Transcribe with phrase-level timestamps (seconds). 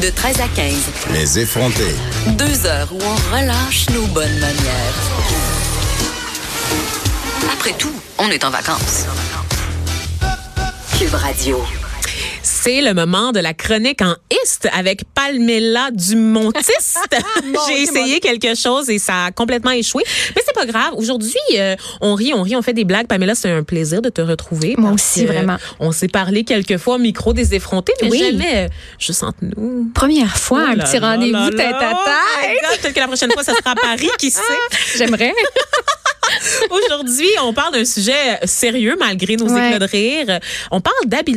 [0.00, 0.74] De 13 à 15.
[1.12, 1.96] Les effrontés.
[2.28, 4.94] Deux heures où on relâche nos bonnes manières.
[7.52, 9.06] Après tout, on est en vacances.
[10.98, 11.64] Cube Radio.
[12.68, 14.14] C'est le moment de la chronique en
[14.44, 16.98] Ist avec Palmela Dumontiste.
[17.66, 20.02] J'ai essayé quelque chose et ça a complètement échoué.
[20.36, 20.92] Mais c'est pas grave.
[20.94, 23.06] Aujourd'hui, euh, on rit, on rit, on fait des blagues.
[23.06, 24.74] Pamela, c'est un plaisir de te retrouver.
[24.76, 25.56] Moi aussi, que, vraiment.
[25.80, 28.18] On s'est parlé quelques fois au micro des effrontés, mais Oui.
[28.18, 29.90] jamais euh, juste entre nous.
[29.94, 32.04] Première fois, Oh un petit rendez-vous tête à Oh
[32.42, 32.82] tête.
[32.82, 34.42] Peut-être que la prochaine fois, ça sera à Paris, qui sait?
[34.98, 35.32] J'aimerais.
[36.70, 39.68] Aujourd'hui, on parle d'un sujet sérieux malgré nos Ouais.
[39.68, 40.40] éclats de rire.
[40.70, 40.96] On parle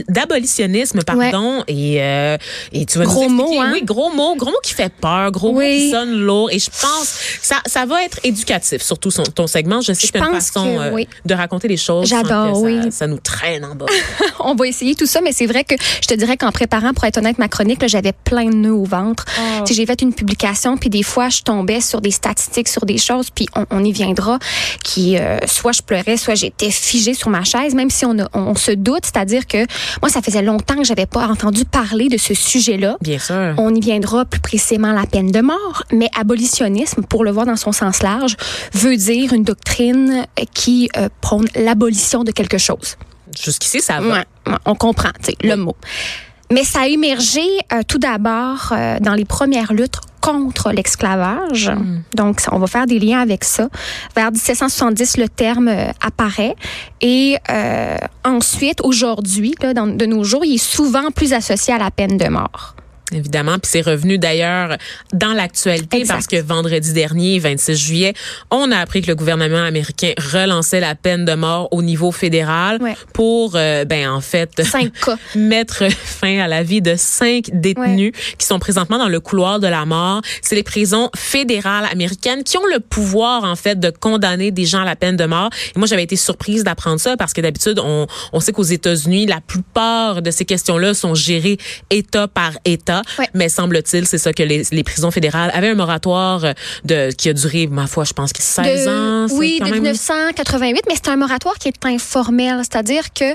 [0.10, 2.38] d'abolitionnisme, pardon, et, euh,
[2.72, 3.70] et tu vas Gros nous mot, hein?
[3.74, 5.78] Oui, gros mot, gros mot qui fait peur, gros mot Oui.
[5.88, 6.50] qui sonne lourd.
[6.52, 9.82] Et je pense que ça, ça va être éducatif, surtout son- ton segment.
[9.82, 12.08] Je sais Je que tu as une façon que euh, de raconter les choses.
[12.08, 12.92] J'adore, ça, oui.
[12.92, 13.86] Ça nous traîne en bas.
[14.40, 17.06] On va essayer tout ça, mais c'est vrai que je te dirais qu'en préparant, pour
[17.06, 19.26] être honnête, ma chronique, j'avais plein de nœuds au ventre.
[19.40, 19.64] Oh.
[19.70, 23.30] J'ai fait une publication, puis des fois, je tombais sur des statistiques, sur des choses,
[23.30, 24.38] puis on, on y viendra,
[24.84, 28.28] qui euh, soit je pleurais, soit j'étais figée sur ma chaise, même si on, a-
[28.34, 29.60] on, on se doute, c'est-à-dire que
[30.02, 32.98] moi, ça faisait longtemps que j'avais pas entendu parler de ce sujet-là.
[33.02, 33.54] Bien sûr.
[33.58, 37.56] On y viendra plus précisément la peine de mort, mais abolitionnisme, pour le voir dans
[37.56, 38.36] son sens large,
[38.74, 42.98] veut dire une doctrine qui euh, prône l'abolition de quelque chose.
[43.42, 44.08] Jusqu'ici, ça va.
[44.08, 45.76] Ouais, ouais, on comprend, tu sais, le mot.
[46.52, 47.42] Mais ça a émergé
[47.74, 51.70] euh, tout d'abord euh, dans les premières luttes contre l'esclavage.
[51.70, 52.04] Hmm.
[52.14, 53.70] Donc, on va faire des liens avec ça.
[54.16, 56.56] Vers 1770, le terme euh, apparaît.
[57.02, 62.18] Et euh, ensuite, aujourd'hui, de nos jours, il est souvent plus associé à la peine
[62.18, 62.76] de mort.
[63.12, 64.78] Évidemment, puis c'est revenu d'ailleurs
[65.14, 68.14] dans l'actualité parce que vendredi dernier, 26 juillet,
[68.52, 72.82] on a appris que le gouvernement américain relançait la peine de mort au niveau fédéral
[72.82, 72.96] Ouais.
[73.14, 75.18] pour, euh, ben en fait, Cinq cas.
[75.36, 79.68] mettre fin à la vie de cinq détenus qui sont présentement dans le couloir de
[79.68, 80.22] la mort.
[80.42, 84.82] C'est les prisons fédérales américaines qui ont le pouvoir en fait de condamner des gens
[84.82, 85.50] à la peine de mort.
[85.76, 89.26] Et moi, j'avais été surprise d'apprendre ça parce que d'habitude, on, on sait qu'aux États-Unis,
[89.26, 91.58] la plupart de ces questions-là sont gérées
[91.90, 93.01] État par État.
[93.20, 93.28] Ouais.
[93.34, 96.46] Mais semble-t-il, c'est ça que les, les prisons fédérales avaient un moratoire
[96.86, 99.28] de qui a duré, ma foi, je pense que 16 ans.
[99.28, 103.26] c'est oui, quand de même- 1988, mais c'est un moratoire qui est informel, c'est-à-dire que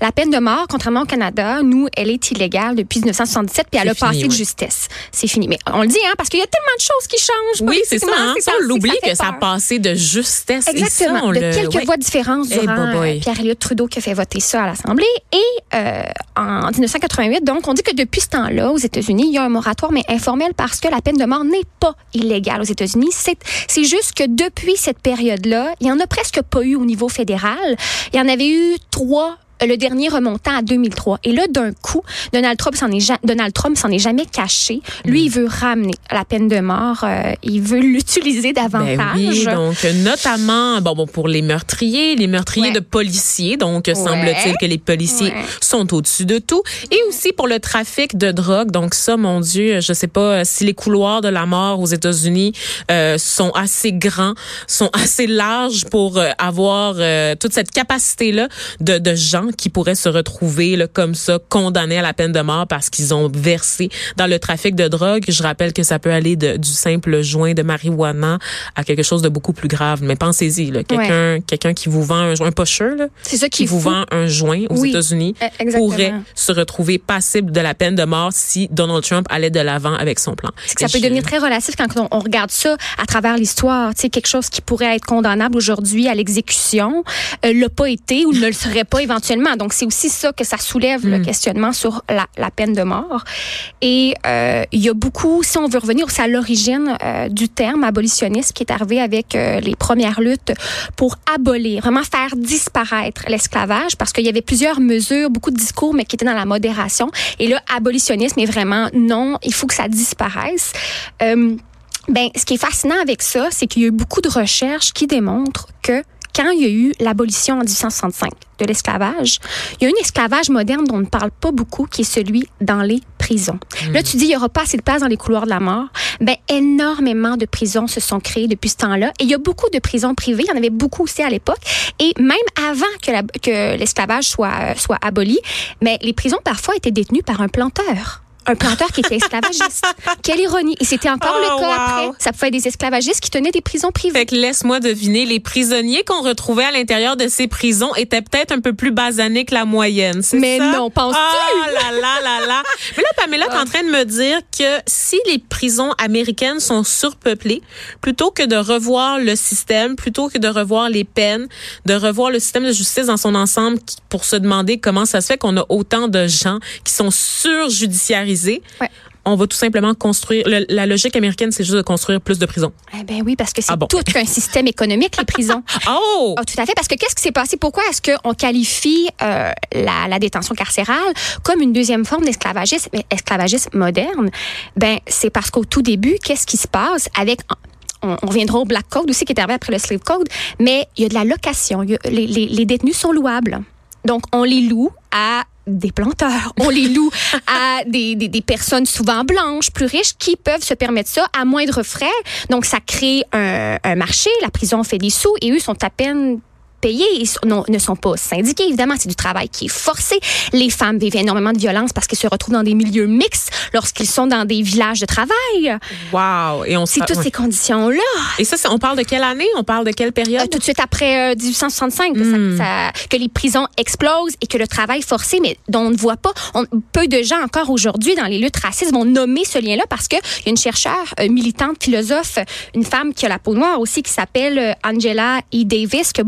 [0.00, 3.88] la peine de mort, contrairement au Canada, nous, elle est illégale depuis 1977, puis elle
[3.88, 4.88] a passé de justesse.
[5.12, 5.48] C'est fini.
[5.48, 7.68] Mais on le dit, hein, parce qu'il y a tellement de choses qui changent.
[7.68, 8.06] Oui, c'est ça.
[8.18, 8.34] Hein?
[8.40, 10.66] Ça, on l'oublie que ça a passé de justesse.
[10.68, 11.20] Et ça, Exactement.
[11.24, 11.84] on de le- quelques ouais.
[11.84, 15.04] voix différentes Eh, durant euh, Pierre-Éliott Trudeau qui a fait voter ça à l'Assemblée.
[15.32, 15.38] Et
[15.74, 16.02] euh,
[16.36, 19.48] en 1988, donc, on dit que depuis ce temps-là, aux États-Unis, il y a un
[19.48, 23.10] moratoire, mais informel, parce que la peine de mort n'est pas illégale aux États-Unis.
[23.12, 27.08] C'est juste que depuis cette période-là, il y en a presque pas eu au niveau
[27.08, 27.76] fédéral.
[28.12, 31.20] Il y en avait eu trois le dernier remontant à 2003.
[31.24, 32.02] Et là, d'un coup,
[32.32, 34.80] Donald Trump s'en est, ja- Donald Trump s'en est jamais caché.
[35.04, 37.04] Lui, il veut ramener la peine de mort.
[37.04, 38.96] euh, il veut l'utiliser davantage.
[38.96, 42.72] Ben oui, donc notamment bon, bon pour les meurtriers, les meurtriers Ouais.
[42.72, 43.56] de policiers.
[43.56, 45.44] Donc semble-t-il que les policiers Ouais.
[45.60, 46.62] sont au-dessus de tout.
[46.90, 48.70] Et aussi pour le trafic de drogue.
[48.70, 51.86] Donc ça, mon Dieu, je sais pas euh, si les couloirs de la mort aux
[51.86, 52.52] États-Unis
[52.90, 54.34] euh, sont assez grands,
[54.66, 58.48] sont assez larges pour euh, avoir euh, toute cette capacité là
[58.80, 62.40] de, de gens qui pourraient se retrouver là, comme ça condamnés à la peine de
[62.40, 65.24] mort parce qu'ils ont versé dans le trafic de drogue.
[65.28, 68.38] Je rappelle que ça peut aller de- du simple joint de marijuana
[68.74, 70.00] à quelque chose de beaucoup plus grave.
[70.02, 73.66] Mais pensez-y, quelqu'un quelqu'un qui vous vend un joint, un pocheur, C'est ça qui qui
[73.66, 75.72] vous vend un joint aux Oui, États-Unis exactement.
[75.88, 79.94] pourrait se retrouver passible de la peine de mort si Donald Trump allait de l'avant
[79.94, 80.50] avec son plan.
[80.50, 83.36] Que ça Et peut je- devenir très relatif quand on, on regarde ça à travers
[83.36, 83.94] l'histoire.
[83.94, 87.04] Tu sais, quelque chose qui pourrait être condamnable aujourd'hui à l'exécution
[87.44, 89.35] euh, l'a pas été ou ne le serait pas éventuellement.
[89.56, 91.10] Donc, c'est aussi ça que ça soulève Hmm.
[91.10, 93.24] le questionnement sur la, la peine de mort.
[93.80, 97.48] Et euh, il y a beaucoup, si on veut revenir aussi à l'origine euh, du
[97.48, 100.52] terme abolitionniste qui est arrivé avec euh, les premières luttes
[100.96, 105.94] pour abolir, vraiment faire disparaître l'esclavage parce qu'il y avait plusieurs mesures, beaucoup de discours,
[105.94, 107.10] mais qui étaient dans la modération.
[107.38, 110.72] Et là, abolitionnisme est vraiment non, il faut que ça disparaisse.
[112.08, 114.92] Ben, ce qui est fascinant avec ça, c'est qu'il y a eu beaucoup de recherches
[114.92, 116.04] qui démontrent que
[116.36, 119.38] quand il y a eu l'abolition en 1865 de l'esclavage,
[119.80, 122.46] il y a un esclavage moderne dont on ne parle pas beaucoup, qui est celui
[122.60, 123.58] dans les prisons.
[123.92, 125.60] Là, tu dis, il n'y aura pas assez de place dans les couloirs de la
[125.60, 125.86] mort.
[126.20, 129.12] Ben, énormément de prisons se sont créées depuis ce temps-là.
[129.18, 130.44] Et il y a beaucoup de prisons privées.
[130.46, 131.58] Il y en avait beaucoup aussi à l'époque.
[131.98, 132.36] Et même
[132.68, 135.38] avant que la- que l'esclavage soit, soit aboli,
[135.82, 138.22] mais les prisons parfois étaient détenues par un planteur.
[138.46, 139.84] Un planteur qui était esclavagiste.
[140.22, 140.76] Quelle ironie.
[140.80, 141.72] Et c'était encore Oh, le cas wow.
[142.04, 142.18] après.
[142.18, 144.18] Ça pouvait être des esclavagistes qui tenaient des prisons privées.
[144.20, 148.52] Fait que laisse-moi deviner, les prisonniers qu'on retrouvait à l'intérieur de ces prisons étaient peut-être
[148.52, 150.70] un peu plus basanés que la moyenne, c'est Mais ça?
[150.72, 151.18] non, penses-tu?
[151.20, 152.62] Ah là là là là.
[152.96, 156.84] Mais là, Pamela, t'es en train de me dire que si les prisons américaines sont
[156.84, 157.62] surpeuplées,
[158.00, 161.48] plutôt que de revoir le système, plutôt que de revoir les peines,
[161.86, 163.78] de revoir le système de justice dans son ensemble
[164.08, 168.35] pour se demander comment ça se fait qu'on a autant de gens qui sont surjudiciarisés,
[168.80, 168.88] Ouais.
[169.24, 170.44] on va tout simplement construire.
[170.48, 172.72] le- la logique américaine, c'est juste de construire plus de prisons.
[172.98, 173.86] Eh ben oui, parce que c'est Ah bon.
[173.88, 175.62] tout qu'un système économique, les prisons.
[175.88, 176.34] Oh!
[176.38, 177.56] Ah, tout à fait, parce que qu'est-ce qui s'est passé?
[177.56, 181.12] Pourquoi est-ce qu'on qualifie euh, la, la détention carcérale
[181.42, 184.30] comme une deuxième forme d'esclavagisme, mais esclavagisme moderne?
[184.76, 187.40] Ben, c'est parce qu'au tout début, qu'est-ce qui se passe avec
[188.02, 190.28] on, on reviendra au Black Code aussi qui est arrivé après le Slave Code,
[190.60, 191.82] mais il y a de la location.
[191.82, 193.60] Il y a- les, les, les détenus sont louables.
[194.04, 197.10] Donc, on les loue à des planteurs, on les loue
[197.46, 201.44] à des, des, des personnes souvent blanches, plus riches, qui peuvent se permettre ça à
[201.44, 202.06] moindre frais.
[202.50, 205.90] Donc, ça crée un, un marché, la prison fait des sous et eux sont à
[205.90, 206.40] peine
[206.86, 210.20] payés, ils sont- non, ne sont pas syndiqués, évidemment, c'est du travail qui est forcé.
[210.52, 214.06] Les femmes vivent énormément de violence parce qu'elles se retrouvent dans des milieux mixtes lorsqu'ils
[214.08, 215.78] sont dans des villages de travail.
[216.12, 216.64] Wow!
[216.64, 217.22] Et on C'est toutes ouais.
[217.24, 217.98] ces conditions-là.
[218.38, 219.48] Et ça, on parle de quelle année?
[219.56, 220.42] On parle de quelle période?
[220.42, 222.56] Euh, tout de suite après euh, 1865, que, Hmm.
[222.58, 225.96] ça- ça- que les prisons explosent et que le travail forcé, mais dont on ne
[225.96, 229.58] voit pas, on- peu de gens encore aujourd'hui dans les luttes racistes vont nommer ce
[229.58, 232.38] lien-là parce qu'il y a une chercheure, euh, militante, philosophe,
[232.74, 235.64] une femme qui a la peau noire aussi, qui s'appelle euh, Angela E.
[235.64, 236.24] Davis, qui a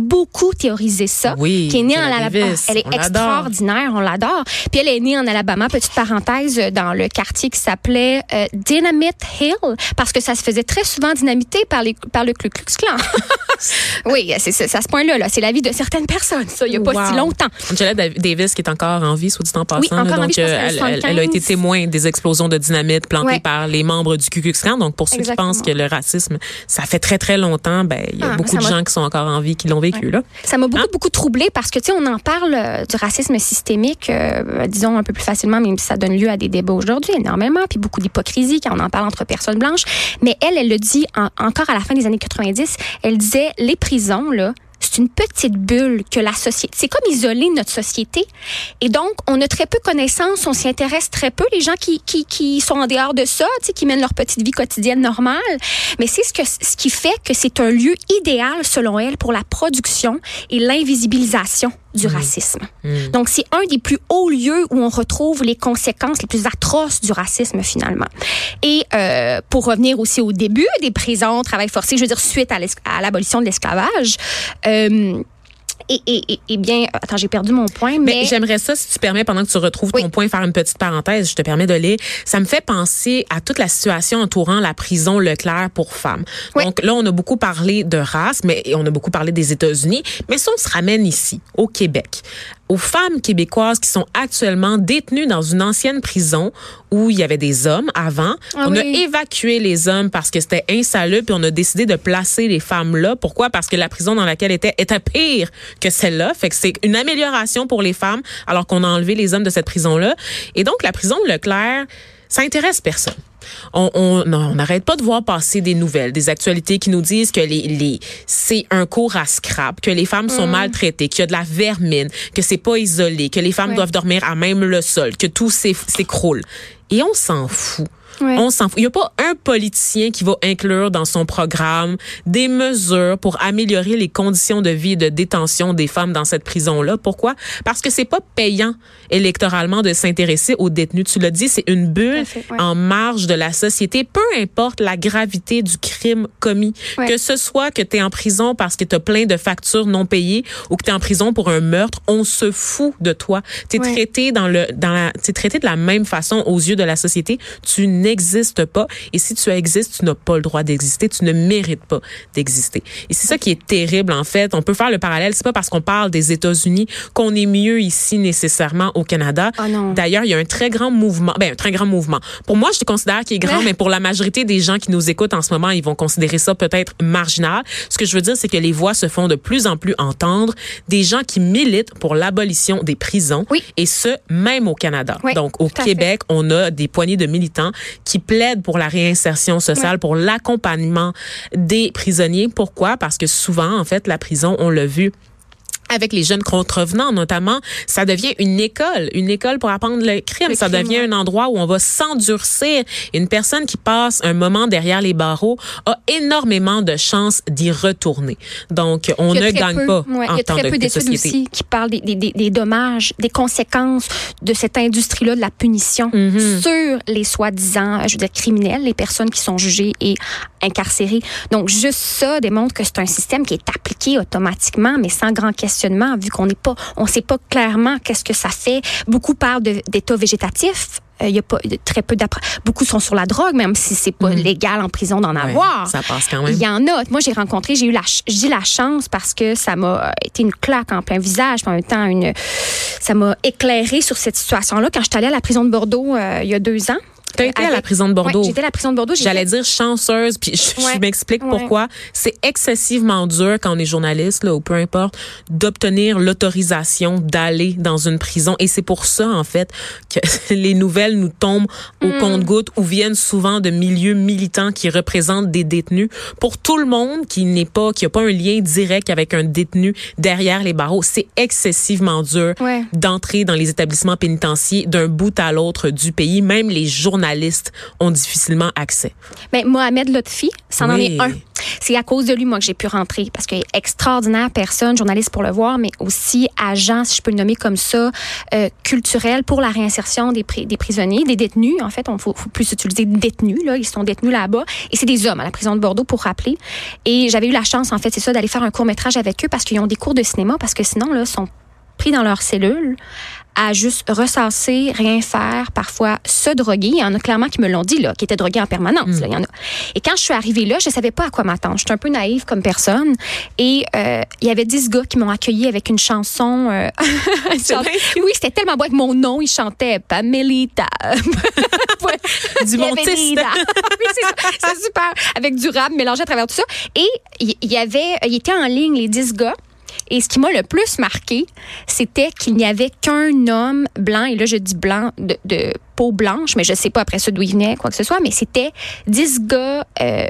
[0.49, 2.31] beaucoup théorisé ça, Oui, qui est née en Alabama.
[2.31, 4.45] Davis, Elle est on extraordinaire, on l'adore.
[4.71, 9.17] Puis elle est née en Alabama, petite parenthèse, dans le quartier qui s'appelait euh, Dynamite
[9.41, 9.55] Hill,
[9.97, 12.97] parce que ça se faisait très souvent dynamiter par, les, par le Ku Klux Klan.
[14.06, 15.19] oui, c'est à ce point-là.
[15.19, 15.29] Là.
[15.29, 17.47] C'est la vie de certaines personnes, ça, il n'y a pas si longtemps.
[17.73, 19.81] Angela Dav- Davis, qui est encore en vie, soit dit en passant.
[19.81, 21.11] Oui, encore là, donc, vie, euh, elle, elle- 75.
[21.11, 23.41] elle a été témoin des explosions de dynamite plantées Ouais.
[23.41, 24.79] par les membres du Ku Klux Klan.
[24.79, 25.53] Donc, pour ceux Exactement.
[25.53, 28.37] qui pensent que le racisme, ça fait très, très longtemps, ben, il y a Ah,
[28.37, 30.12] beaucoup de gens qui sont encore en vie, qui l'ont vécu, Ouais.
[30.12, 30.23] là.
[30.45, 30.87] Ça m'a beaucoup, Hein?
[30.93, 34.97] beaucoup troublée parce que, tu sais, on en parle euh, du racisme systémique, euh, disons,
[34.97, 37.79] un peu plus facilement, même si ça donne lieu à des débats aujourd'hui, énormément, puis
[37.79, 39.83] beaucoup d'hypocrisie quand on en parle entre personnes blanches.
[40.23, 43.51] Mais elle, elle le dit en- encore à la fin des années 90, elle disait,
[43.59, 48.25] les prisons, là, c'est une petite bulle que la société, c'est comme isoler notre société.
[48.81, 52.01] Et donc, on a très peu connaissance, on s'y intéresse très peu, les gens qui,
[52.05, 55.01] qui, qui sont en dehors de ça, tu sais, qui mènent leur petite vie quotidienne
[55.01, 55.39] normale.
[55.99, 59.33] Mais c'est ce, que, ce qui fait que c'est un lieu idéal, selon elle, pour
[59.33, 60.21] la production
[60.51, 62.61] et l'invisibilisation du racisme.
[63.12, 67.00] Donc, c'est un des plus hauts lieux où on retrouve les conséquences les plus atroces
[67.00, 68.06] du racisme, finalement.
[68.62, 72.52] Et euh, pour revenir aussi au début des prisons, travail forcé, je veux dire, suite
[72.52, 74.17] à l'abolition de l'esclavage,
[74.67, 75.23] euh,
[75.89, 78.21] et, et, et, et bien, attends, j'ai perdu mon point, mais...
[78.21, 80.09] Mais j'aimerais ça, si tu permets, pendant que tu retrouves ton Oui.
[80.11, 81.31] point, faire une petite parenthèse.
[81.31, 81.97] Je te permets de lire.
[82.25, 86.25] Ça me fait penser à toute la situation entourant la prison Leclerc pour femmes.
[86.55, 86.65] Oui.
[86.65, 90.03] Donc là, on a beaucoup parlé de race, mais on a beaucoup parlé des États-Unis.
[90.29, 92.23] Mais si on se ramène ici, au Québec,
[92.69, 96.53] aux femmes québécoises qui sont actuellement détenues dans une ancienne prison
[96.91, 98.35] où il y avait des hommes avant.
[98.55, 101.97] Ah on a évacué les hommes parce que c'était insalubre, puis on a décidé de
[101.97, 103.17] placer les femmes là.
[103.17, 103.50] Pourquoi?
[103.50, 105.50] Parce que la prison dans laquelle étaient était pire
[105.81, 106.32] que celle-là.
[106.35, 109.50] Fait que c'est une amélioration pour les femmes, alors qu'on a enlevé les hommes de
[109.50, 110.14] cette prison-là.
[110.55, 111.87] Et donc, la prison de Leclerc,
[112.29, 113.14] ça intéresse personne.
[113.73, 117.00] On on non, on n'arrête pas de voir passer des nouvelles, des actualités qui nous
[117.03, 121.21] disent que les, les c'est un cours à scrap, que les femmes sont maltraitées, qu'il
[121.21, 123.77] y a de la vermine, que c'est pas isolé, que les femmes Ouais.
[123.77, 126.43] doivent dormir à même le sol, que tout s'écroule.
[126.91, 127.87] Et on s'en fout.
[128.21, 128.37] Ouais.
[128.38, 128.79] On s'en fout.
[128.79, 131.97] Il n'y a pas un politicien qui va inclure dans son programme
[132.27, 136.45] des mesures pour améliorer les conditions de vie et de détention des femmes dans cette
[136.45, 136.97] prison-là.
[136.97, 137.35] Pourquoi?
[137.65, 138.75] Parce que c'est pas payant
[139.11, 141.05] électoralement de s'intéresser aux détenus.
[141.05, 142.61] Tu l'as dit, c'est une bulle fait, ouais.
[142.61, 146.75] en marge de la société, peu importe la gravité du crime commis.
[146.97, 147.07] Ouais.
[147.07, 149.87] Que ce soit que tu es en prison parce que tu as plein de factures
[149.87, 153.12] non payées ou que tu es en prison pour un meurtre, on se fout de
[153.12, 153.43] toi.
[153.71, 156.83] Tu es traité dans le dans la traité de la même façon aux yeux de
[156.83, 161.09] la société, tu n'existes pas et si tu existes, tu n'as pas le droit d'exister,
[161.09, 162.00] tu ne mérites pas
[162.35, 162.83] d'exister.
[163.09, 165.52] Et c'est ça qui est terrible en fait, on peut faire le parallèle, c'est pas
[165.52, 169.50] parce qu'on parle des États-Unis qu'on est mieux ici nécessairement au Canada.
[169.59, 169.67] Ah.
[169.95, 172.21] D'ailleurs, il y a un très grand mouvement, ben un très grand mouvement.
[172.47, 175.11] Pour moi, je considère qu'il est grand, mais pour la majorité des gens qui nous
[175.11, 177.62] écoutent en ce moment, ils vont considérer ça peut-être marginal.
[177.88, 179.95] Ce que je veux dire, c'est que les voix se font de plus en plus
[179.99, 180.55] entendre
[180.88, 183.62] des gens qui militent pour l'abolition des prisons, Oui.
[183.76, 185.19] et ce même au Canada.
[185.25, 187.73] Oui, Donc au Québec, on a des poignées de militants
[188.04, 191.12] qui plaident pour la réinsertion sociale, pour l'accompagnement
[191.54, 192.49] des prisonniers.
[192.49, 192.97] Pourquoi?
[192.97, 195.12] Parce que souvent, en fait, la prison, on l'a vu
[195.88, 200.54] avec les jeunes contrevenants notamment, ça devient une école, une école pour apprendre le crime.
[200.54, 202.85] ça devient un endroit où on va s'endurcir.
[203.14, 208.37] Une personne qui passe un moment derrière les barreaux a énormément de chances d'y retourner.
[208.71, 210.83] Donc, on ne gagne pas ouais, en Il y a temps très de, peu de
[210.83, 214.09] d'études aussi qui parlent des, des, des, des dommages, des conséquences
[214.42, 216.61] de cette industrie-là de la punition Mhm.
[216.61, 220.14] sur les soi-disant, je veux dire, criminels, les personnes qui sont jugées et
[220.62, 221.21] incarcérées.
[221.50, 225.53] Donc, juste ça démontre que c'est un système qui est appliqué automatiquement, mais sans grand
[225.53, 228.81] questionnement, vu qu'on n'est pas, on sait pas clairement qu'est-ce que ça fait.
[229.07, 231.00] Beaucoup parlent d'état végétatif.
[231.21, 233.97] Euh, Il y a pas très peu d'appre- Beaucoup sont sur la drogue, même si
[233.97, 235.37] c'est pas légal en prison d'en Mhm.
[235.37, 235.88] Ouais, avoir.
[235.88, 236.53] ça passe quand même.
[236.53, 237.03] Il y en a.
[237.11, 240.53] Moi, j'ai rencontré, j'ai eu la, dis la chance parce que ça m'a été une
[240.55, 242.33] claque en plein visage, puis en même temps, une,
[243.00, 246.15] ça m'a éclairé sur cette situation-là quand je suis allée à la prison de Bordeaux
[246.15, 246.99] euh, il y a deux ans.
[247.38, 248.40] T'as été à la prison de Bordeaux.
[248.40, 249.14] Ouais, j'étais à la prison de Bordeaux.
[249.14, 251.50] J'allais fait- dire chanceuse, puis je, m'explique Ouais.
[251.50, 251.88] pourquoi.
[252.12, 255.16] C'est excessivement dur quand on est journaliste, là, ou peu importe,
[255.49, 258.57] d'obtenir l'autorisation d'aller dans une prison.
[258.59, 259.71] Et c'est pour ça, en fait,
[260.12, 260.18] que
[260.54, 261.68] les nouvelles nous tombent
[262.02, 262.18] au Mm.
[262.18, 266.09] compte-gouttes ou viennent souvent de milieux militants qui représentent des détenus.
[266.40, 269.45] Pour tout le monde qui n'est pas, qui a pas un lien direct avec un
[269.45, 272.54] détenu derrière les barreaux, c'est excessivement dur
[272.92, 276.42] d'entrer dans les établissements pénitentiaires d'un bout à l'autre du pays.
[276.42, 277.27] Même les journalistes
[278.00, 279.14] ont difficilement accès.
[279.52, 281.16] Ben, Mohamed Lotfi, c'en en Oui.
[281.16, 281.32] est un.
[281.80, 284.97] C'est à cause de lui, moi, que j'ai pu rentrer parce qu'il est extraordinaire personne,
[284.97, 288.11] journaliste pour le voir, mais aussi agent, si je peux le nommer comme ça,
[288.54, 291.82] euh, culturel pour la réinsertion des, des prisonniers, des détenus.
[291.82, 293.76] En fait, on faut, faut plus utiliser détenus, là.
[293.76, 294.64] Ils sont détenus là-bas.
[294.92, 296.56] Et c'est des hommes à la prison de Bordeaux, pour rappeler.
[297.04, 299.49] Et j'avais eu la chance, en fait, c'est ça, d'aller faire un court-métrage avec eux
[299.49, 301.49] parce qu'ils ont des cours de cinéma, parce que sinon, là, ils sont
[301.99, 302.97] pris dans leur cellule
[303.61, 306.88] à juste ressasser, rien faire, parfois se droguer.
[306.93, 309.19] Il y en a clairement qui me l'ont dit, là, qui étaient drogués en permanence.
[309.21, 309.47] Là, il y en a.
[309.97, 311.77] Et quand je suis arrivée là, je savais pas à quoi m'attendre.
[311.77, 313.15] J'étais un peu naïve comme personne.
[313.59, 316.69] Et euh, il y avait dix gars qui m'ont accueilli avec une chanson.
[316.71, 316.88] euh,
[317.53, 317.83] une chanson-
[318.17, 319.41] oui, c'était tellement beau avec mon nom.
[319.41, 320.87] Ils chantaient Pamelita.
[322.65, 323.09] Du montiste.
[323.09, 323.37] Oui,
[324.61, 325.12] c'est super.
[325.35, 326.62] Avec du rap mélangé à travers tout ça.
[326.95, 327.07] Et
[327.41, 329.55] il il y avait, il était en ligne, les dix gars.
[330.11, 331.47] Et ce qui m'a le plus marqué,
[331.87, 336.57] c'était qu'il n'y avait qu'un homme blanc, et là je dis blanc de, peau blanche,
[336.57, 338.71] mais je sais pas après ça d'où il venait, quoi que ce soit, mais c'était
[339.07, 340.26] dix gars euh,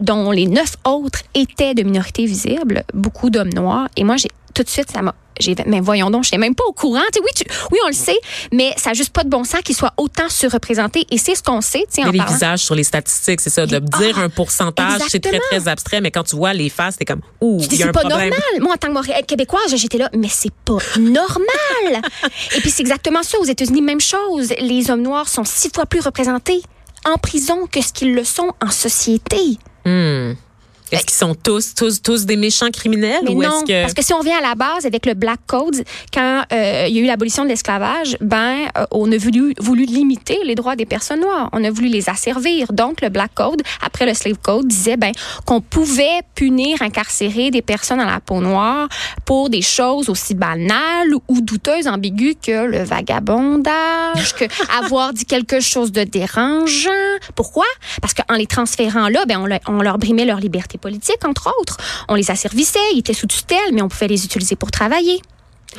[0.00, 3.88] dont les neuf autres étaient de minorité visible, beaucoup d'hommes noirs.
[3.96, 5.14] Et moi, j'ai tout de suite, ça m'a.
[5.40, 7.00] J'ai, mais voyons donc, je n'étais même pas au courant.
[7.12, 8.18] Tu sais, oui, tu- oui, on le sait,
[8.52, 11.06] mais ça n'a juste pas de bon sens qu'ils soient autant surreprésentés.
[11.10, 12.32] Et c'est ce qu'on sait, tu sais, en Mais les parlant.
[12.34, 13.64] visages sur les statistiques, c'est ça.
[13.64, 16.68] De Les- dire Ah, un pourcentage, c'est très, très abstrait, mais quand tu vois les
[16.68, 18.28] faces, t'es comme, ouh, il y a c'est un pas problème.
[18.28, 18.60] normal.
[18.60, 22.02] Moi, en tant que Montréal- québécoise, j'étais là, mais c'est pas normal.
[22.56, 23.38] Et puis, c'est exactement ça.
[23.38, 24.52] Aux États-Unis, même chose.
[24.60, 26.62] Les hommes noirs sont six fois plus représentés
[27.06, 29.56] en prison que ce qu'ils le sont en société.
[29.86, 30.34] Hmm.
[30.92, 33.82] Est-ce qu'ils sont tous, tous, tous des méchants criminels Mais ou non, est-ce que.
[33.82, 35.82] parce que si on vient à la base avec le Black Code,
[36.12, 39.84] quand euh, il y a eu l'abolition de l'esclavage, ben euh, on a voulu, voulu
[39.86, 41.48] limiter les droits des personnes noires.
[41.52, 42.72] On a voulu les asservir.
[42.72, 45.12] Donc le Black Code, après le Slave Code, disait ben
[45.46, 48.88] qu'on pouvait punir, incarcérer des personnes à la peau noire
[49.24, 54.44] pour des choses aussi banales ou douteuses, ambiguës que le vagabondage, que
[54.78, 56.90] avoir dit quelque chose de dérangeant.
[57.34, 57.64] Pourquoi?
[58.00, 61.52] Parce qu'en les transférant là, ben on, le- on leur brimait leur liberté politique, entre
[61.60, 61.78] autres.
[62.08, 65.20] On les asservissait, ils étaient sous tutelle, mais on pouvait les utiliser pour travailler.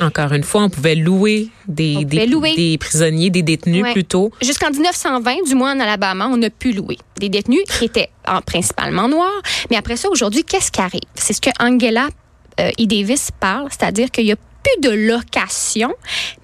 [0.01, 2.55] Encore une fois, on pouvait louer des, des, pouvait louer.
[2.55, 3.93] des prisonniers, des détenus Ouais.
[3.93, 4.31] plutôt.
[4.41, 8.41] Jusqu'en 1920, du moins en Alabama, on a pu louer des détenus qui étaient en-
[8.41, 9.41] principalement noirs.
[9.69, 11.01] Mais après ça, aujourd'hui, qu'est-ce qui arrive?
[11.13, 12.07] C'est ce que Angela
[12.59, 12.71] euh.
[12.79, 15.93] Davis parle, c'est-à-dire qu'il y a plus de location,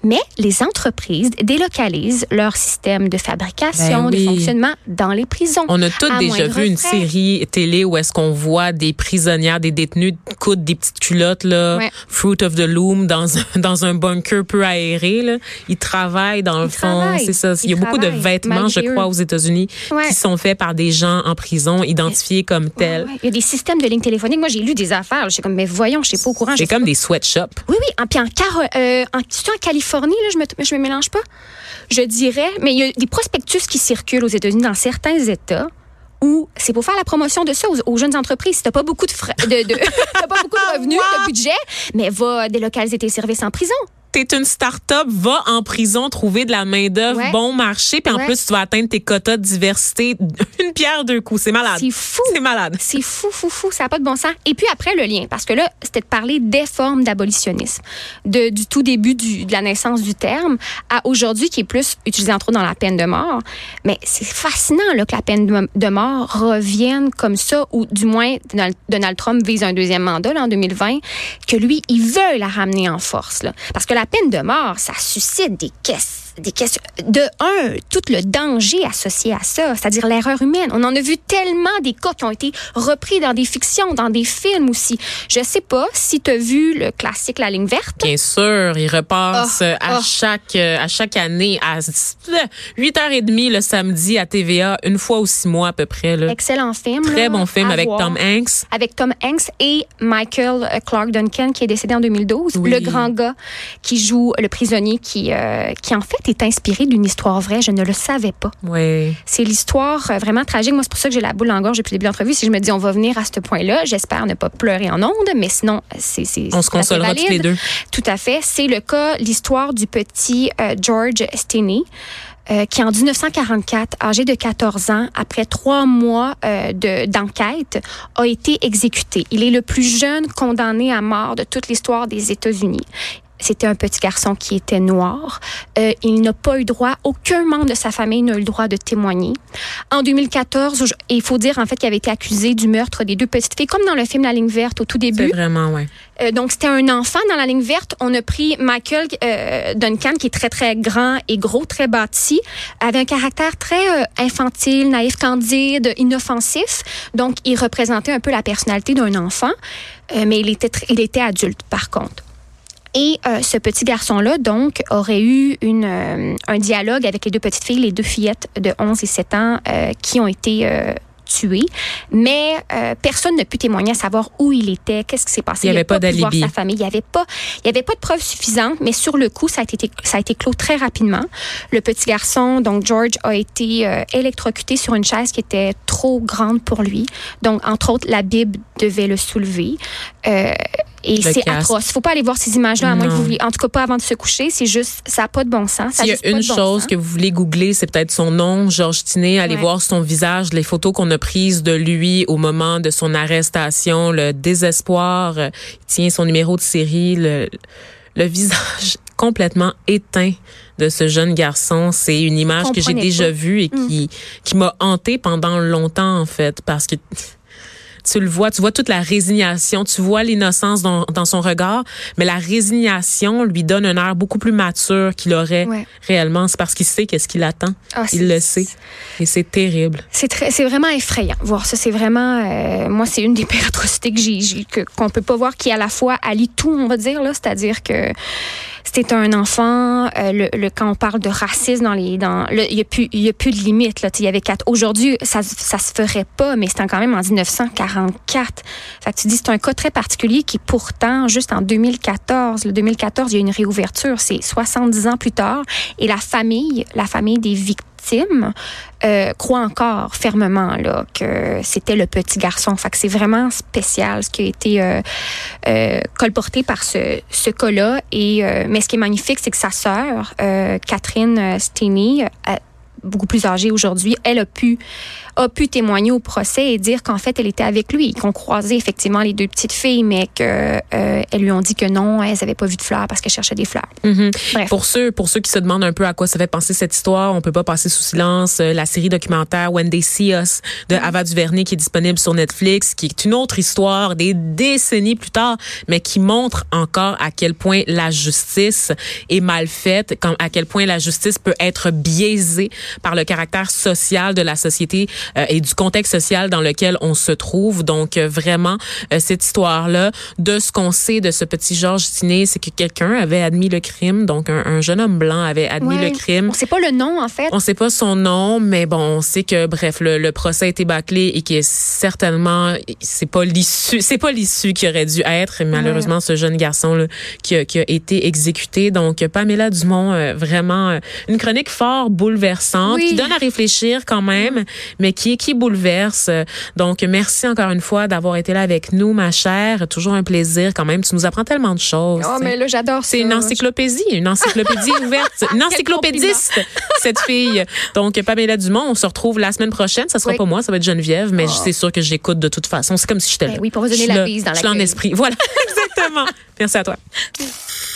[0.02, 4.24] mais les entreprises délocalisent leur système de fabrication, Ben oui.
[4.26, 5.64] de fonctionnement dans les prisons.
[5.68, 9.70] On a toutes déjà vu une série télé où est-ce qu'on voit des prisonnières, des
[9.70, 11.90] détenus coudre des petites culottes là, Ouais.
[12.08, 15.36] fruit of the loom dans un, dans un bunker peu aéré là.
[15.68, 17.54] Ils travaillent dans le fond, c'est ça.
[17.64, 19.08] Il y a beaucoup de vêtements, je crois, eux.
[19.08, 20.08] aux États-Unis Ouais.
[20.08, 23.04] qui sont faits par des gens en prison, identifiés comme tels.
[23.04, 23.10] Ouais.
[23.22, 24.38] Il y a des systèmes de lignes téléphoniques.
[24.38, 25.28] Moi, j'ai lu des affaires.
[25.30, 26.54] J'étais comme, mais voyons, je sais pas au courant.
[26.56, 26.86] C'est comme pas.
[26.86, 27.60] des sweatshops.
[27.68, 27.86] Oui, oui.
[28.02, 31.20] En, puis en, euh, en, c'est-tu en Californie, là, je me, je me mélange pas.
[31.90, 35.68] Je dirais, mais il y a des prospectus qui circulent aux États-Unis dans certains États
[36.22, 38.56] où c'est pour faire la promotion de ça aux, aux jeunes entreprises.
[38.58, 39.74] Si t'as pas beaucoup de, de,
[40.28, 41.50] pas beaucoup de revenus, de budget,
[41.94, 43.74] mais va délocaliser tes services en prison.
[44.12, 48.46] T'es une start-up, va en prison trouver de la main-d'œuvre bon marché, puis en plus,
[48.46, 50.16] tu vas atteindre tes quotas de diversité.
[50.60, 51.42] Une pierre, deux coups.
[51.42, 51.78] C'est malade.
[51.78, 52.22] C'est fou.
[52.32, 52.76] C'est malade.
[52.78, 53.70] C'est fou, fou, fou.
[53.70, 54.32] Ça n'a pas de bon sens.
[54.46, 55.26] Et puis après, le lien.
[55.28, 57.82] Parce que là, c'était de parler des formes d'abolitionnisme.
[58.24, 61.96] De, du tout début du, de la naissance du terme à aujourd'hui, qui est plus
[62.06, 63.40] utilisé entre autres dans la peine de mort.
[63.84, 68.36] Mais c'est fascinant là, que la peine de mort revienne comme ça, ou du moins
[68.88, 70.98] Donald Trump vise un deuxième mandat là, en 2020,
[71.46, 73.42] que lui, il veut la ramener en force.
[73.42, 73.52] Là.
[73.72, 76.82] Parce que la peine de mort, ça suscite des questions des questions.
[77.04, 80.70] De un, tout le danger associé à ça, c'est-à-dire l'erreur humaine.
[80.72, 84.10] On en a vu tellement des cas qui ont été repris dans des fictions, dans
[84.10, 84.98] des films aussi.
[85.28, 88.02] Je sais pas si tu as vu le classique La ligne verte.
[88.02, 90.00] Bien sûr, il repasse ah, à ah.
[90.02, 95.68] chaque à chaque année à 8h30 le samedi à TVA, une fois ou six mois
[95.68, 96.16] à peu près.
[96.16, 96.30] Là.
[96.30, 97.02] Excellent film.
[97.04, 98.66] Très bon film avec Tom Hanks.
[98.70, 102.56] Avec Tom Hanks et Michael euh, Clark Duncan qui est décédé en 2012.
[102.56, 103.34] Le grand gars
[103.82, 107.62] qui joue le prisonnier qui, euh, qui en fait est inspiré d'une histoire vraie.
[107.62, 108.50] Je ne le savais pas.
[108.62, 109.14] Oui.
[109.26, 110.72] C'est l'histoire euh, vraiment tragique.
[110.72, 112.34] Moi, c'est pour ça que j'ai la boule en gorge depuis le début de l'entrevue.
[112.34, 115.02] Si je me dis, on va venir à ce point-là, j'espère ne pas pleurer en
[115.02, 116.24] ondes, mais sinon, c'est.
[116.52, 117.56] On se consolera tous les deux.
[117.90, 118.40] Tout à fait.
[118.42, 121.82] C'est le cas, l'histoire du petit euh, George Stinney.
[122.50, 126.34] Euh, qui en 1944, âgé de 14 ans, après trois mois
[127.06, 127.80] d'enquête,
[128.16, 129.24] a été exécuté.
[129.30, 132.80] Il est le plus jeune condamné à mort de toute l'histoire des États-Unis.
[133.40, 135.40] C'était un petit garçon qui était noir.
[135.78, 138.68] Euh, il n'a pas eu droit, aucun membre de sa famille n'a eu le droit
[138.68, 139.32] de témoigner.
[139.90, 143.26] En 2014, il faut dire en fait qu'il avait été accusé du meurtre des deux
[143.26, 145.28] petites filles, comme dans le film La ligne verte au tout début.
[145.28, 145.88] Vraiment, ouais.
[146.22, 147.94] Euh, donc c'était un enfant dans la ligne verte.
[148.00, 152.40] On a pris Michael euh, Duncan qui est très très grand et gros, très bâti,
[152.80, 156.82] avait un caractère très euh, infantile, naïf, candide, inoffensif.
[157.14, 159.52] Donc il représentait un peu la personnalité d'un enfant,
[160.14, 162.22] euh, mais il était il était adulte par contre.
[162.94, 167.38] Et euh, ce petit garçon-là, donc, aurait eu une, euh, un dialogue avec les deux
[167.38, 170.68] petites filles, les deux fillettes de 11 et 7 ans, euh, qui ont été
[171.30, 171.66] tuées.
[172.10, 172.56] Mais
[173.00, 175.68] personne n'a pu témoigner à savoir où il était, qu'est-ce qui s'est passé.
[175.68, 176.40] Il n'y avait pas, d'alibi.
[176.40, 176.76] sa famille.
[176.76, 177.24] Il n'y avait pas,
[177.64, 180.16] il y avait pas de preuves suffisantes, mais sur le coup, ça a été, ça
[180.18, 181.24] a été clos très rapidement.
[181.72, 186.62] Le petit garçon, donc George, a été électrocuté sur une chaise qui était trop grande
[186.62, 187.06] pour lui.
[187.42, 189.76] Donc, entre autres, la Bible devait le soulever.
[191.02, 191.86] Et c'est atroce.
[191.88, 193.82] Il faut pas aller voir ces images-là, à moins que vous En tout cas, pas
[193.84, 194.50] avant de se coucher.
[194.50, 195.94] C'est juste, ça n'a pas de bon sens.
[195.94, 199.38] S'il y a une chose que vous voulez googler, c'est peut-être son nom, Georges Tinet.
[199.38, 203.14] Allez voir son visage, les photos qu'on a prises de lui au moment de son
[203.14, 205.38] arrestation, le désespoir.
[205.38, 207.48] Il tient son numéro de série, le,
[208.16, 210.32] le visage complètement éteint
[210.78, 211.90] de ce jeune garçon.
[211.92, 214.42] C'est une image que j'ai déjà vue et qui, mm.
[214.44, 216.96] qui m'a hantée pendant longtemps, en fait, parce que
[218.04, 221.84] tu le vois, tu vois toute la résignation, tu vois l'innocence dans, dans, son regard,
[222.18, 225.66] mais la résignation lui donne un air beaucoup plus mature qu'il aurait
[226.06, 226.48] réellement.
[226.48, 227.74] C'est parce qu'il sait qu'est-ce qu'il attend.
[227.94, 228.66] Ah, il le sait.
[229.18, 230.00] Et c'est terrible.
[230.10, 231.36] C'est vraiment effrayant.
[231.40, 235.22] Voir ça, c'est vraiment, euh, moi, c'est une des pires atrocités que j'ai, qu'on peut
[235.22, 238.12] pas voir qui à la fois allie tout, on va dire là, c'est-à-dire que
[238.84, 240.06] c'était un enfant.
[240.06, 243.20] Euh, le, quand on parle de racisme dans les, dans, il y a plus, il
[243.20, 244.10] y a plus de limites là.
[244.18, 244.64] Il y avait quatre.
[244.66, 248.62] Aujourd'hui, ça, ça se ferait pas, mais c'était quand même en 1944.
[249.00, 252.72] Fait que tu dis c'est un cas très particulier qui pourtant juste en 2014, le
[252.72, 254.20] 2014, il y a une réouverture.
[254.20, 255.62] C'est 70 ans plus tard
[255.98, 257.89] et la famille, la famille des victimes
[259.04, 262.76] euh, croit encore fermement là que c'était le petit garçon.
[262.76, 265.00] Fait que c'est vraiment spécial ce qui a été euh,
[265.68, 268.02] euh, colporté par ce, ce cas-là.
[268.12, 270.34] Et mais ce qui est magnifique, c'est que sa sœur
[270.86, 272.24] Catherine Steny
[273.02, 274.78] beaucoup plus âgée aujourd'hui, elle a pu
[275.40, 278.76] a pu témoigner au procès et dire qu'en fait elle était avec lui, qu'on croisait
[278.76, 282.54] effectivement les deux petites filles, mais que euh, lui ont dit que non, elles n'avaient
[282.54, 283.88] pas vu de fleurs parce qu'elles cherchaient des fleurs.
[284.04, 284.68] Mm-hmm.
[284.68, 286.94] Pour ceux pour ceux qui se demandent un peu à quoi ça fait penser cette
[286.94, 290.60] histoire, on peut pas passer sous silence euh, la série documentaire When They See Us
[290.88, 291.02] de mm-hmm.
[291.02, 295.30] Ava DuVernay qui est disponible sur Netflix, qui est une autre histoire des décennies plus
[295.30, 295.56] tard,
[295.88, 298.92] mais qui montre encore à quel point la justice
[299.28, 302.70] est mal faite, à quel point la justice peut être biaisée
[303.02, 307.32] par le caractère social de la société et du contexte social dans lequel on se
[307.32, 307.82] trouve.
[307.82, 308.76] Donc euh, vraiment
[309.12, 312.70] euh, cette histoire là de ce qu'on sait de ce petit Georges Tiné, c'est que
[312.70, 316.48] quelqu'un avait admis le crime, donc un, jeune homme blanc avait admis le crime.
[316.50, 317.48] On sait pas le nom en fait.
[317.52, 320.84] On sait pas son nom, mais bon, on sait que bref le, procès a été
[320.84, 325.62] bâclé et que certainement c'est pas l'issue, c'est pas l'issue qui aurait dû être.
[325.64, 327.06] Malheureusement, ce jeune garçon là,
[327.42, 328.90] qui, a, qui a été exécuté.
[328.90, 333.08] Donc Pamela Dumont, vraiment une chronique fort bouleversante Oui.
[333.08, 334.64] qui donne à réfléchir quand même,
[334.98, 336.30] mais qui, qui bouleverse.
[336.76, 339.86] Donc, merci encore une fois d'avoir été là avec nous, ma chère.
[339.88, 341.02] Toujours un plaisir quand même.
[341.02, 342.24] Tu nous apprends tellement de choses.
[342.26, 343.10] Oh, mais là, j'adore ça.
[343.10, 346.60] C'est une encyclopédie, une encyclopédie ouverte, une encyclopédiste,
[347.00, 347.64] cette fille.
[347.94, 350.08] Donc, Pamela Dumont, on se retrouve la semaine prochaine.
[350.08, 350.36] Ça sera Oui.
[350.38, 352.96] pas moi, ça va être Geneviève, mais c'est sûr que j'écoute de toute façon.
[352.96, 353.58] C'est comme si j'étais Ben là.
[353.60, 354.84] oui, pour vous donner Je la bise dans Je suis là en l'accueil.
[354.84, 355.12] esprit.
[355.14, 355.36] Voilà,
[355.68, 356.26] exactement.
[356.58, 356.96] Merci à toi.